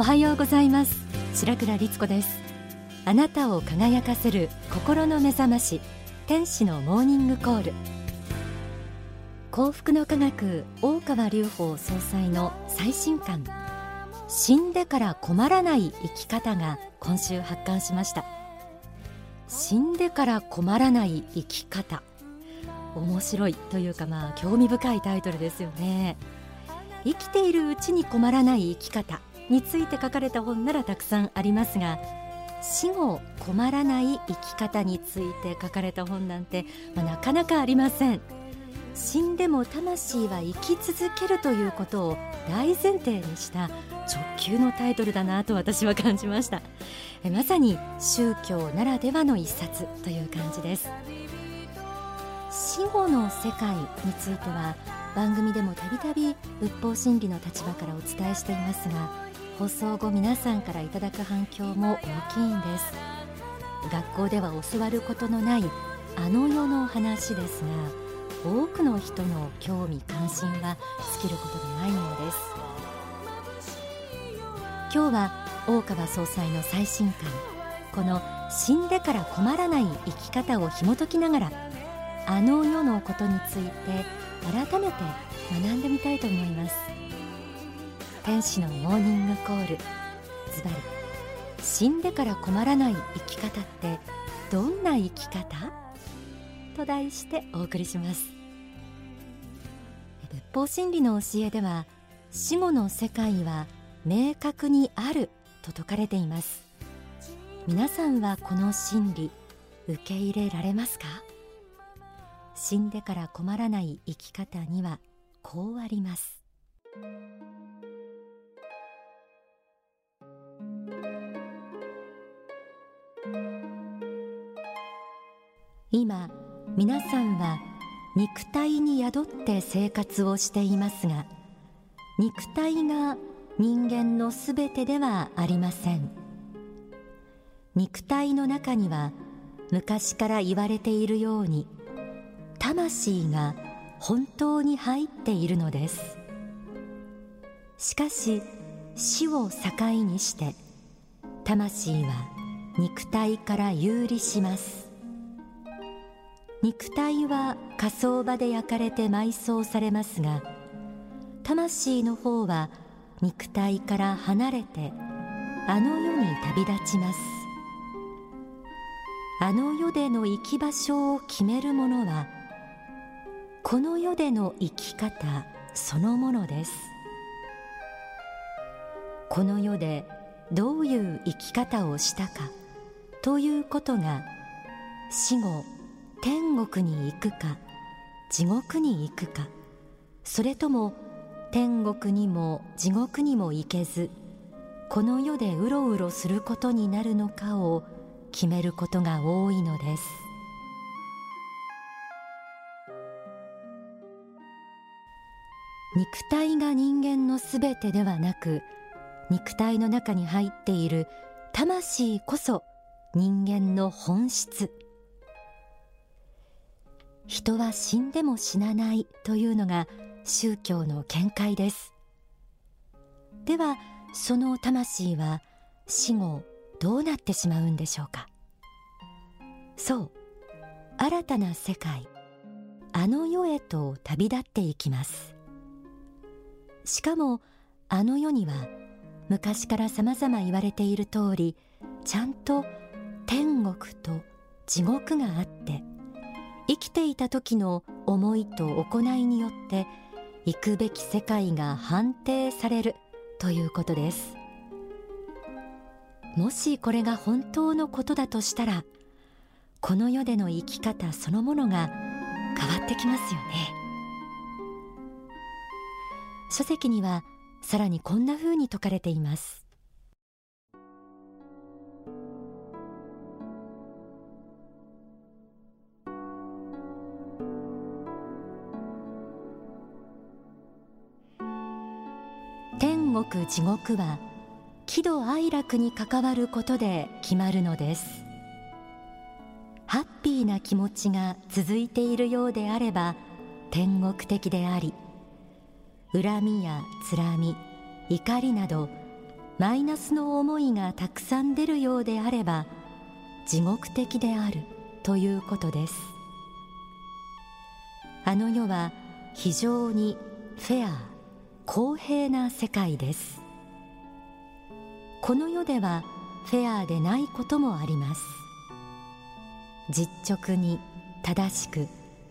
[0.00, 0.96] おはようございます。
[1.34, 2.40] 白倉律子です。
[3.04, 5.82] あなたを輝かせる心の目覚まし
[6.26, 7.74] 天使のモーニングコール。
[9.50, 13.44] 幸福の科学大川隆法総裁の最新刊。
[14.26, 18.24] 死んでから困らない生き方が今週発刊しました。
[19.48, 22.02] 死んでから困らない生き方。
[22.94, 26.16] 面白いというかまあ興味深いタイトルですよね。
[27.04, 29.20] 生きているうちに困らない生き方。
[29.50, 31.98] について書かれた本ならたくさんありますが
[32.62, 36.64] 死後困らない生き方について書かれた本なんて、
[36.94, 38.20] まあ、なかなかありません。
[38.94, 42.16] 死んでも魂は生き続けるということを
[42.48, 43.70] 大前提にした直
[44.36, 46.60] 球のタイトルだなと私は感じました。
[47.30, 50.90] まさに宗教ならではの一冊という感じです。
[52.50, 54.74] 死後の世界については
[55.14, 59.29] 番組でもたびたび仏法真理の立場からお伝えしていますが
[59.60, 62.94] 放送後皆さんからいただく反響も大きいんです。
[63.92, 65.64] 学校では教わることのない
[66.16, 67.62] あの世の話です
[68.42, 70.78] が多くの人の興味関心は
[71.20, 72.38] 尽きることがないものです。
[74.94, 75.30] 今日は
[75.68, 77.30] 大川総裁の最新刊
[77.92, 81.52] この死んでから困らない生き方を紐解きながら
[82.26, 83.70] あの世のことについて
[84.50, 84.94] 改めて
[85.52, 86.99] 学んでみたいと思います。
[88.22, 89.78] 天使のモーニングコール。
[90.54, 90.76] ズバリ
[91.62, 93.98] 死んでから困らない生き方って
[94.50, 95.44] どんな生き方？
[96.76, 98.26] と題してお送りします。
[100.30, 101.86] 仏法真理の教えでは
[102.30, 103.66] 死後の世界は
[104.04, 105.30] 明確にある
[105.62, 106.62] と説かれています。
[107.66, 109.30] 皆さんはこの真理
[109.88, 111.06] 受け入れられますか？
[112.54, 115.00] 死んでから困らない生き方には
[115.42, 116.38] こうあります。
[125.92, 126.30] 今
[126.76, 127.58] 皆さんは
[128.14, 131.26] 肉体に宿って生活をしていますが
[132.16, 133.16] 肉体が
[133.58, 136.10] 人間のすべてではありません。
[137.74, 139.12] 肉体の中には
[139.70, 141.66] 昔から言われているように
[142.58, 143.54] 魂が
[143.98, 146.18] 本当に入っているのです。
[147.78, 148.42] しかし
[148.94, 150.54] 死を境にして
[151.44, 152.28] 魂は
[152.78, 154.89] 肉体から有利します。
[156.62, 160.42] 肉体は火葬場で焼かれて埋葬されますが
[161.42, 162.68] 魂の方は
[163.22, 164.92] 肉体から離れて
[165.66, 167.18] あの世に旅立ちます。
[169.42, 172.26] あの世での生き場所を決めるものは
[173.62, 176.72] この世での生き方そのものです。
[179.30, 180.06] この世で
[180.52, 182.50] どういう生き方をしたか
[183.22, 184.22] ということが
[185.10, 185.64] 死後
[186.22, 187.56] 天国に行くか
[188.30, 189.48] 地獄に行くか
[190.22, 190.92] それとも
[191.50, 194.10] 天国にも地獄にも行けず
[194.90, 197.84] この世でうろうろすることになるのかを
[198.32, 200.02] 決めることが多いのです。
[205.96, 208.62] 肉体が人間のすべてではなく
[209.28, 211.08] 肉体の中に入っている
[211.52, 212.62] 魂こそ
[213.14, 214.70] 人間の本質。
[217.30, 219.86] 人は死んでも死なないというのが
[220.24, 221.94] 宗教の見解です。
[223.44, 223.76] では
[224.12, 225.40] その魂は
[225.86, 226.42] 死後
[226.80, 228.26] どうなってしまうんでしょうか？
[229.76, 230.10] そう
[230.98, 232.08] 新たな世界
[232.92, 235.36] あの世へと旅立っていきます。
[236.84, 237.40] しかも
[237.88, 238.54] あの世には
[239.28, 241.54] 昔から様々言われている通り
[242.04, 242.64] ちゃんと
[243.26, 244.20] 天国と
[244.66, 245.84] 地獄があって
[246.70, 249.88] 生きていた時の思いと行いによって
[250.46, 252.94] 行くべき世界が判定される
[253.40, 254.36] ということです。
[256.36, 258.84] もしこれが本当のことだとしたら
[259.80, 261.90] この世での生き方そのものが
[262.56, 263.46] 変わってきますよね。
[266.52, 267.24] 書籍には
[267.62, 269.66] さらにこんな風に説かれています。
[283.30, 284.18] 天国地獄は
[284.86, 288.24] 喜怒哀楽に関わることで決まるのです。
[289.86, 293.14] ハッピーな気持ちが続いているようであれば
[293.70, 294.94] 天国的であり
[296.12, 297.56] 恨みやつらみ
[298.08, 298.88] 怒りなど
[299.58, 302.66] マイナスの思いがたくさん出るようであれば
[303.46, 304.62] 地獄的である
[305.04, 305.94] ということです。
[308.24, 308.92] あの世は
[309.34, 310.16] 非常に
[310.58, 311.09] フェア。
[311.72, 313.40] 公平な世界です。
[315.20, 316.02] この世では
[316.46, 318.22] フェアでないこともあります。
[319.88, 320.80] 実直に
[321.22, 321.86] 正しく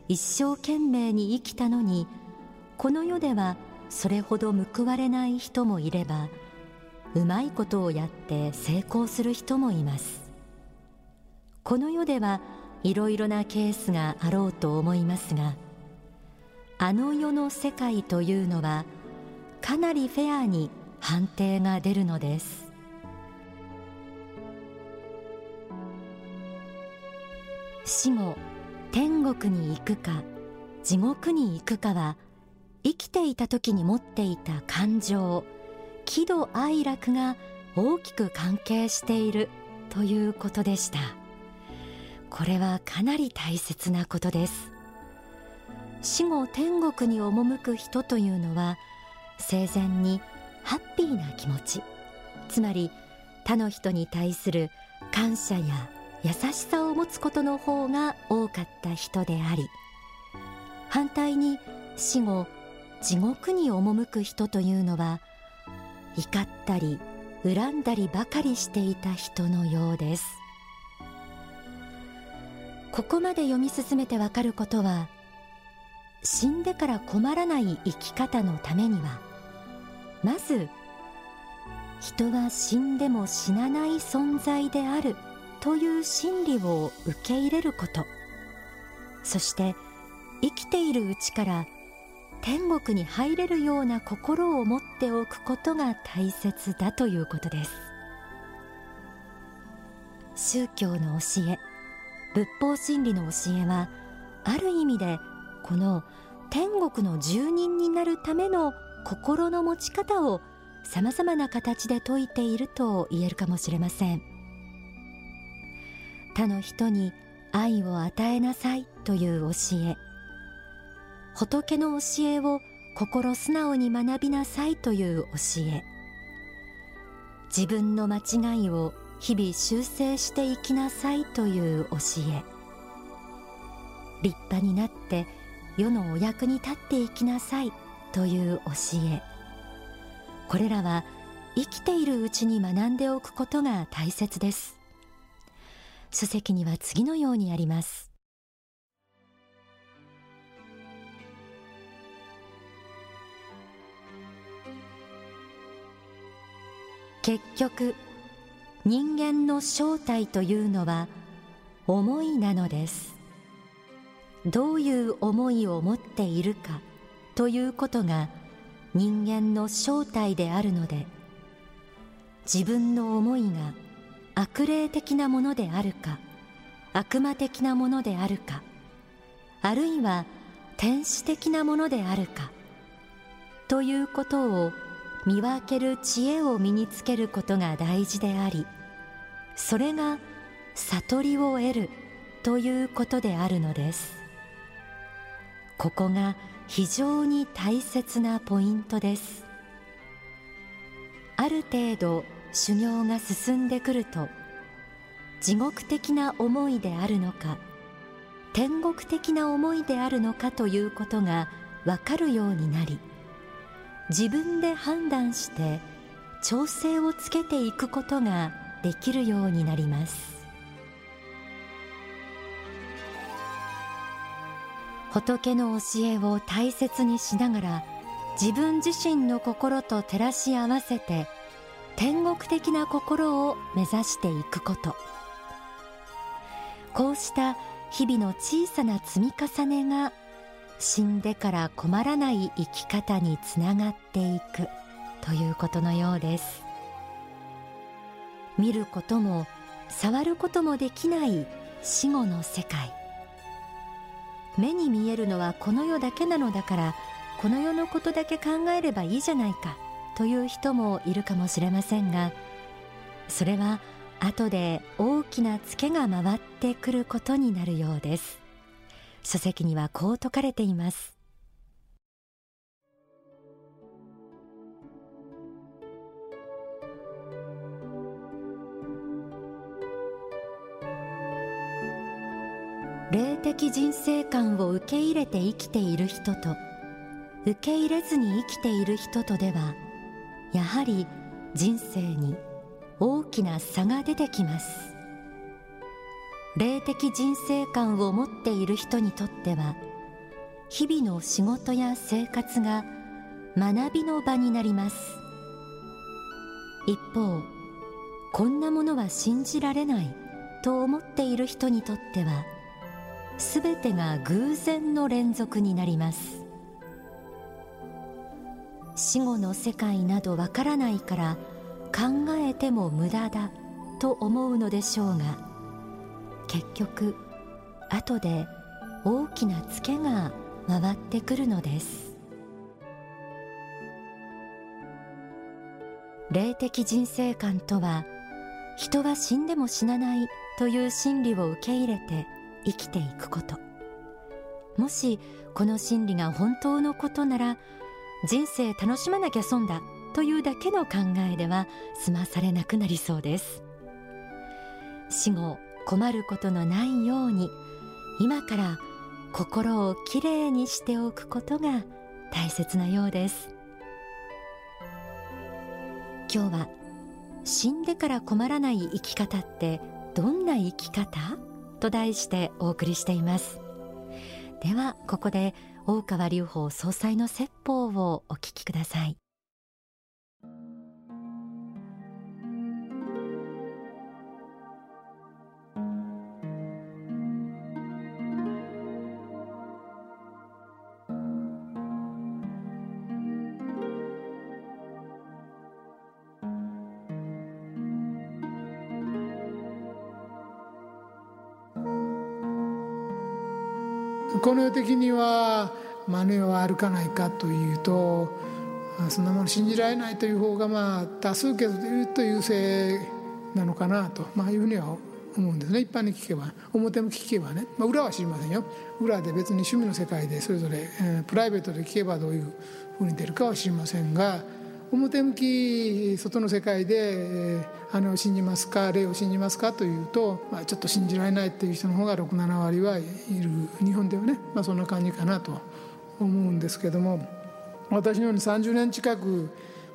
[0.10, 2.06] 一生懸命に生きたのに
[2.78, 3.56] この世では
[3.90, 6.28] それほど報われない人もいれば
[7.16, 10.20] うまいことをやって成功する人もいます。
[11.64, 12.42] この世では
[12.84, 15.56] いろいろなケースがあろうと思いますが
[16.78, 18.84] あの世の世界というのは
[19.62, 20.70] かなりフェアに
[21.00, 22.68] 判定が出るのです。
[27.86, 28.36] 死後
[28.92, 30.24] 天国に行くか
[30.84, 32.18] 地獄に行くかは
[32.84, 35.44] 生きていた時に持っていた感情
[36.06, 37.36] 喜怒哀楽が
[37.76, 39.50] 大きく関係している
[39.90, 41.00] ということでした。
[42.30, 44.72] これはかなり大切なことです。
[46.02, 48.78] 死後天国に赴く人というのは
[49.40, 50.22] 生前に
[50.64, 51.82] ハッピーな気持ち。
[52.50, 52.92] つまり
[53.46, 54.70] 他の人に対する
[55.12, 55.64] 感謝や
[56.24, 59.70] 優しさを持つことの方が多かった人であり
[60.90, 61.58] 反対に
[61.96, 62.46] 死後
[63.02, 65.22] 地獄に赴く人というのは
[66.18, 67.00] 怒ったり
[67.44, 70.26] 恨んだりばかりしていた人のようです。
[72.92, 75.08] ここまで読み進めてわかることは
[76.24, 79.29] 死んでから困らない生き方のためには
[80.24, 80.68] まず
[82.02, 85.16] 人は死んでも死なない存在である
[85.60, 88.06] という真理を受け入れること。
[89.24, 89.76] そして
[90.42, 91.66] 生きているうちから
[92.42, 97.72] 天国に入れるような心を持っておくことが大切だということです。
[100.36, 101.60] 宗教の教え
[102.34, 103.90] 仏法真理の教えは
[104.46, 105.20] ある意味で
[105.64, 106.04] この
[106.50, 108.74] 天国の住人になるための
[109.06, 110.42] 心の持ち方を
[110.84, 114.22] さまざまな形で説いていると言えるかもしれません。
[116.36, 117.12] 他の人に
[117.52, 119.98] 愛を与えなさいという教え。
[121.36, 122.62] 仏の教えを
[122.96, 125.84] 心素直に学びなさいという教え。
[127.56, 132.44] 自分の間違いを日々修正していきなさいという教え。
[134.22, 135.26] 立派になって
[135.78, 137.72] 世のお役に立っていきなさい。
[138.12, 138.72] という教
[139.12, 139.22] え。
[140.48, 141.04] これらは
[141.56, 144.78] 生きているうちに学んでおくことが大切です。
[146.12, 148.10] 書籍には次のようにあります。
[157.22, 157.94] 結局
[158.86, 161.08] 人間の正体というのは
[161.86, 163.14] 思いなのです。
[164.46, 166.80] どういう思いを持っているか。
[167.36, 168.30] ということが
[168.94, 171.06] 人間の正体であるので
[172.52, 173.74] 自分の思いが
[174.36, 176.20] 悪霊的なものであるか
[176.94, 178.64] 悪魔的なものであるか
[179.62, 180.26] あるいは
[180.78, 182.52] 天使的なものであるか
[183.68, 184.72] ということを
[185.26, 188.66] 見分ける知恵を身につけることが大事であり
[189.56, 190.18] それが
[190.74, 191.90] 悟りを得る
[192.42, 194.18] ということであるのです。
[195.78, 196.36] ここが
[196.70, 199.44] 非常に大切なポイントです。
[201.36, 202.24] ある程度
[202.54, 204.28] 修行が進んでくると
[205.42, 207.58] 地獄的な思いであるのか
[208.54, 211.48] 天国的な思いであるのかということが
[211.86, 213.00] わかるようになり
[214.10, 215.80] 自分で判断して
[216.44, 218.52] 調整をつけていくことが
[218.84, 220.39] できるようになります。
[225.12, 227.84] 仏の教えを大切にしながら
[228.40, 231.28] 自分自身の心と照らし合わせて
[231.96, 234.96] 天国的な心を目指していくこと。
[236.94, 237.56] こうした
[237.92, 240.14] 日々の小さな積み重ねが
[240.80, 244.68] 死んでから困らない生き方につながっていく
[245.22, 246.64] ということのようです。
[248.58, 249.46] 見ることも
[249.90, 251.46] 触ることもできない
[251.82, 252.99] 死後の世界。
[254.58, 256.96] 目に見えるのはこの世だけなのだから
[257.40, 259.78] この世のことだけ考えればいいじゃないか
[260.18, 262.34] という人もいるかもしれませんが
[263.30, 263.80] それは
[264.20, 268.40] 後で大きなツケが回ってくることになるようです。
[269.24, 271.19] 書籍にはこう説かれています。
[283.20, 286.56] 霊的人生観を受け入れて生きている人と
[287.46, 289.76] 受け入れずに生きている人とでは
[290.54, 291.06] やはり
[291.54, 292.38] 人生に
[292.98, 294.96] 大きな差が出てきます。
[296.56, 299.76] 霊的人生観を持っている人にとっては
[300.70, 302.86] 日々の仕事や生活が
[303.58, 304.96] 学びの場になります。
[306.88, 307.42] 一方
[308.32, 310.16] こんなものは信じられない
[310.64, 312.46] と思っている人にとっては
[313.40, 316.46] すべてが偶然の連続になります。
[318.96, 321.38] 死後の世界などわからないから
[321.96, 323.50] 考えても無駄だ
[324.00, 325.38] と思うのでしょうが
[326.50, 327.16] 結局
[327.90, 328.46] 後で
[329.06, 330.34] 大きなツケが
[330.68, 332.18] 回ってくるのです。
[336.30, 338.06] 霊的人生観とは
[338.78, 340.28] 人は死んでも死なない
[340.58, 342.28] という真理を受け入れて
[342.66, 343.58] 生きていくこと。
[344.78, 345.20] もし
[345.54, 347.58] この真理が本当のことなら
[348.28, 349.82] 人生楽しまなきゃ損だ
[350.14, 350.98] というだけの考
[351.32, 351.68] えでは
[352.04, 353.64] 済まされなくなりそうです。
[355.10, 357.50] 死後困ることのないように
[358.20, 358.78] 今から
[359.34, 361.84] 心をきれいにしておくことが
[362.32, 363.50] 大切なようです。
[366.34, 366.68] 今日は
[367.44, 369.82] 死んでから困らない生き方って
[370.14, 371.49] どんな生き方？
[371.80, 373.60] と題してお送りしています。
[374.62, 375.54] ではここで
[375.88, 379.18] 大川隆法総裁の説法をお聞きください。
[404.42, 405.72] この世的には
[406.08, 408.32] 真似は歩かないかというと
[409.10, 413.00] そんなもの信じられないという方がまあ多数決でいうと優勢
[413.56, 414.98] なのかなと、まあ、いうふうには
[415.38, 415.80] 思うんですね。
[415.80, 418.64] 一般に聞けば表向き聞けばね、まあ、裏は知りませんよ。
[419.00, 422.54] 裏で別に趣味の世界でそれぞれ、えー、プライベートで聞けばどういう
[422.98, 424.44] ふうに出るかは知りませんが
[424.92, 433.50] 表向き外の世界で姉を信じますか霊を信じますかというと、まあ、ちょっと信じられないっていう人の方が67割はいる
[433.86, 435.62] 日本ではね、まあ、そんな感じかなと
[436.20, 437.28] 思うんですけども
[437.90, 439.50] 私のように30年近く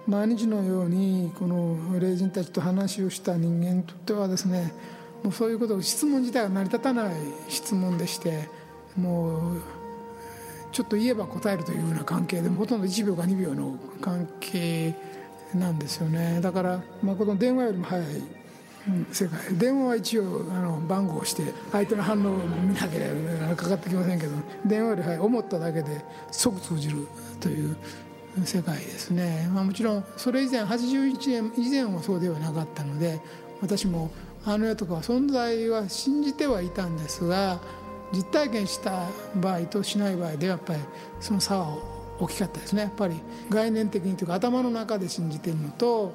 [0.07, 4.73] 毎日のようにこの霊人たちと話をした人間にとってはですね
[5.23, 7.15] もうそういうことを質問自体が成り立たない
[7.49, 8.49] 質問でして
[8.97, 9.63] もう
[10.75, 14.93] ちょっと言えば答えるというような関係でほとんど1秒か2秒の関係
[15.55, 16.41] なんですよね。
[16.43, 18.07] だから、まあ、この電話よりも早い
[19.13, 19.57] 世界。
[19.57, 23.11] 電話は一応あの番号をして相手の反応を見なけれ
[23.49, 24.33] ばかかってきませんけど
[24.67, 27.07] 電話より早い思っただけで即通じる
[27.41, 27.77] という
[28.45, 33.21] 世界ですね、まあ、もちろんそれ以前81年以前はそうではなかったので
[33.63, 34.11] 私も
[34.45, 37.61] あの世とかは存在は信じてはいたんですが
[38.15, 40.81] 実体験した場合としない場合でやっぱり
[41.21, 41.77] その差は
[42.19, 42.83] 大きかったですね。
[42.83, 43.17] やっぱり
[43.51, 46.13] 概念的にというか頭の中で信じてるのと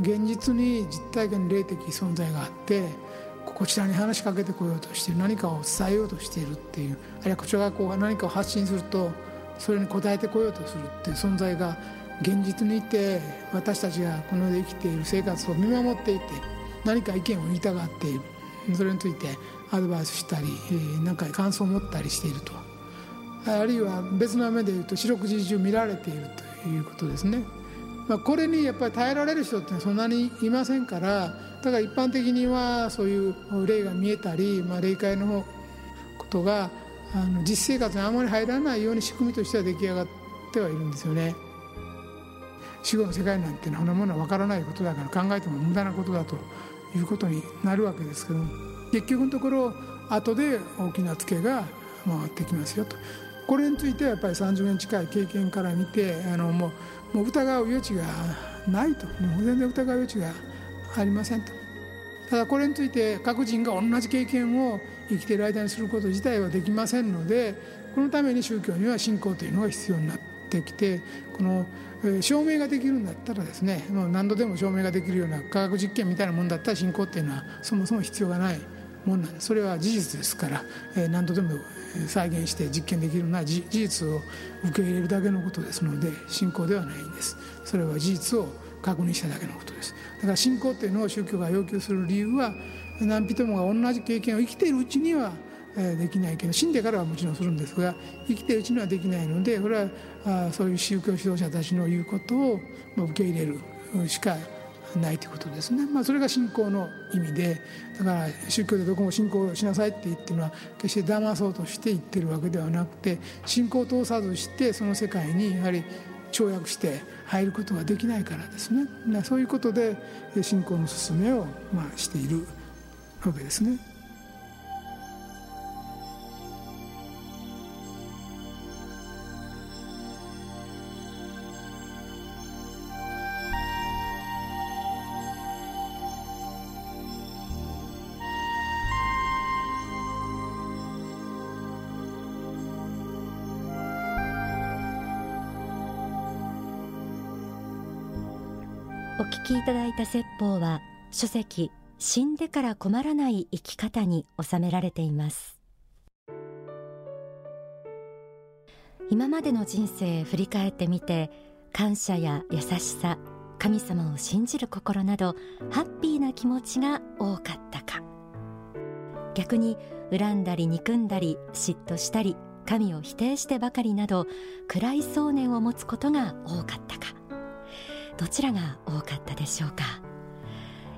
[0.00, 2.84] 現実に実体験霊的存在があって
[3.44, 9.10] こちらに話しかけてこようとしている何かを伝えようとしているっていうあるいはこちらがこう何かを発信すると
[9.58, 11.76] それに応えてこようとするっていう存在が
[12.22, 13.20] 現実にいて
[13.52, 16.24] 私たちがこの世で生きている生活を見守っていて
[16.84, 18.20] 何か意見を言いたがっている。
[18.74, 19.38] それについて
[19.70, 20.46] アドバイスしたり
[21.04, 22.52] 何か感想を持ったりしていると
[23.46, 26.26] あるいは別の目で言うと四六時中見られている
[26.62, 27.44] ということですね。
[28.08, 33.34] まあ、これにやっぱり耐えられる人ってそんなにいませんからだから一般的にはそういう
[33.66, 35.44] 霊が見えたり、まあ、霊界の
[36.18, 36.70] ことが
[37.14, 40.06] あの実生活にあまり入らないように仕組みとしては出来上がっ
[40.52, 41.34] てはいるんですよね。
[42.82, 46.36] 死後の世界なんてそんなものは分からないことだから考えても無駄なことだと
[46.94, 48.40] いうことになるわけですけど
[48.92, 49.74] 結局のところ
[50.10, 51.64] 後で大きなツケが
[52.04, 52.96] 回ってきますよと。
[53.46, 56.72] これについてはやっぱり30年近い経験から見てあのも
[57.12, 58.04] うもう疑う余地が
[58.68, 59.06] ないと。
[59.06, 60.32] もう全然疑う余地が
[60.96, 61.52] ありませんと。
[62.30, 67.54] ただこれについて各人が同じ経験を生きている間にすること自体はできませんので
[67.94, 71.00] このために宗教には信仰というのが必要になってきて
[71.36, 71.66] この
[72.20, 78.60] 証明ができるんだったらですねもう何度でも証明ができるような科学実験みたいなもんだったら信仰っていうのはそもそも必要がない
[79.04, 80.62] もんなんですそれは事実ですから、
[81.08, 81.56] 何度でも
[82.06, 84.20] 再現して実験できるのは事実を
[84.64, 87.36] 受け入れるだけのことですので信仰ではないんです。
[87.64, 88.46] それは事実を
[88.80, 89.94] 確認しただけのことです。
[90.16, 92.54] だから信仰っていうのを宗教が要求する理由は
[93.00, 95.32] 何人もが同じ経験を生きているうちには
[95.74, 97.94] できないけど死んでからはもちろんするんですが
[98.26, 99.88] 生きてるうちにはできないのでこれ
[100.24, 102.60] はそういう宗教指導者たちの言うことを
[102.96, 104.36] 受け入れるしか
[104.96, 107.60] ないということですね、まあ、それが信仰の意味で
[107.98, 115.84] だから宗教でどこも信仰しなさいって言ってるのは決して騙そうとして言ってるわけではなくて信仰を通さずしてその世界にやはり
[116.32, 118.86] 跳躍して入ることができないからですね
[119.24, 119.96] そういうことで
[120.42, 122.46] 信仰の勧めをまあしている
[123.24, 123.91] わけですね。
[149.52, 150.80] きいただいた説法は
[151.10, 155.58] 書籍死んでから困らない生き方に収められています。
[159.10, 161.30] 今までの人生振り返ってみて
[161.72, 163.18] 感謝や優しさ
[163.58, 165.34] 神様を信じる心など
[165.70, 168.02] ハッピーな気持ちが多かったか。
[169.34, 169.76] 逆に
[170.10, 174.26] 恨んだり憎んだり嫉妬したり神を否定してばかりなど
[174.66, 177.21] 暗い想念を持つことが多かったか。
[178.22, 179.82] どちらが多かったでしょうか？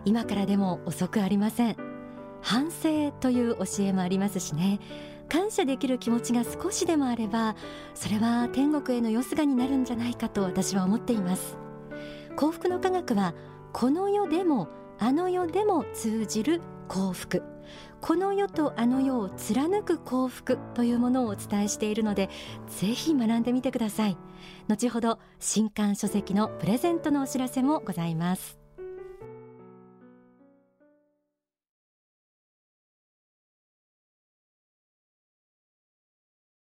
[0.04, 1.76] 今からでも遅くありません。
[2.43, 4.78] 反省という教えもありますしね。
[5.31, 7.57] 感謝できる気持ちが少しでもあれば
[7.95, 11.57] それは天国へのよすがになるんじゃないかと私は思っています。
[12.37, 13.35] 幸福の科学は
[13.73, 17.43] この世でもあの世でも通じる幸福。
[18.04, 22.28] この世とあの世を貫く幸福というものをお伝えしているので
[22.66, 24.18] ぜひ学んでみてください。
[24.68, 28.63] 後ほど新刊書籍のプレゼントのお知らせもございます。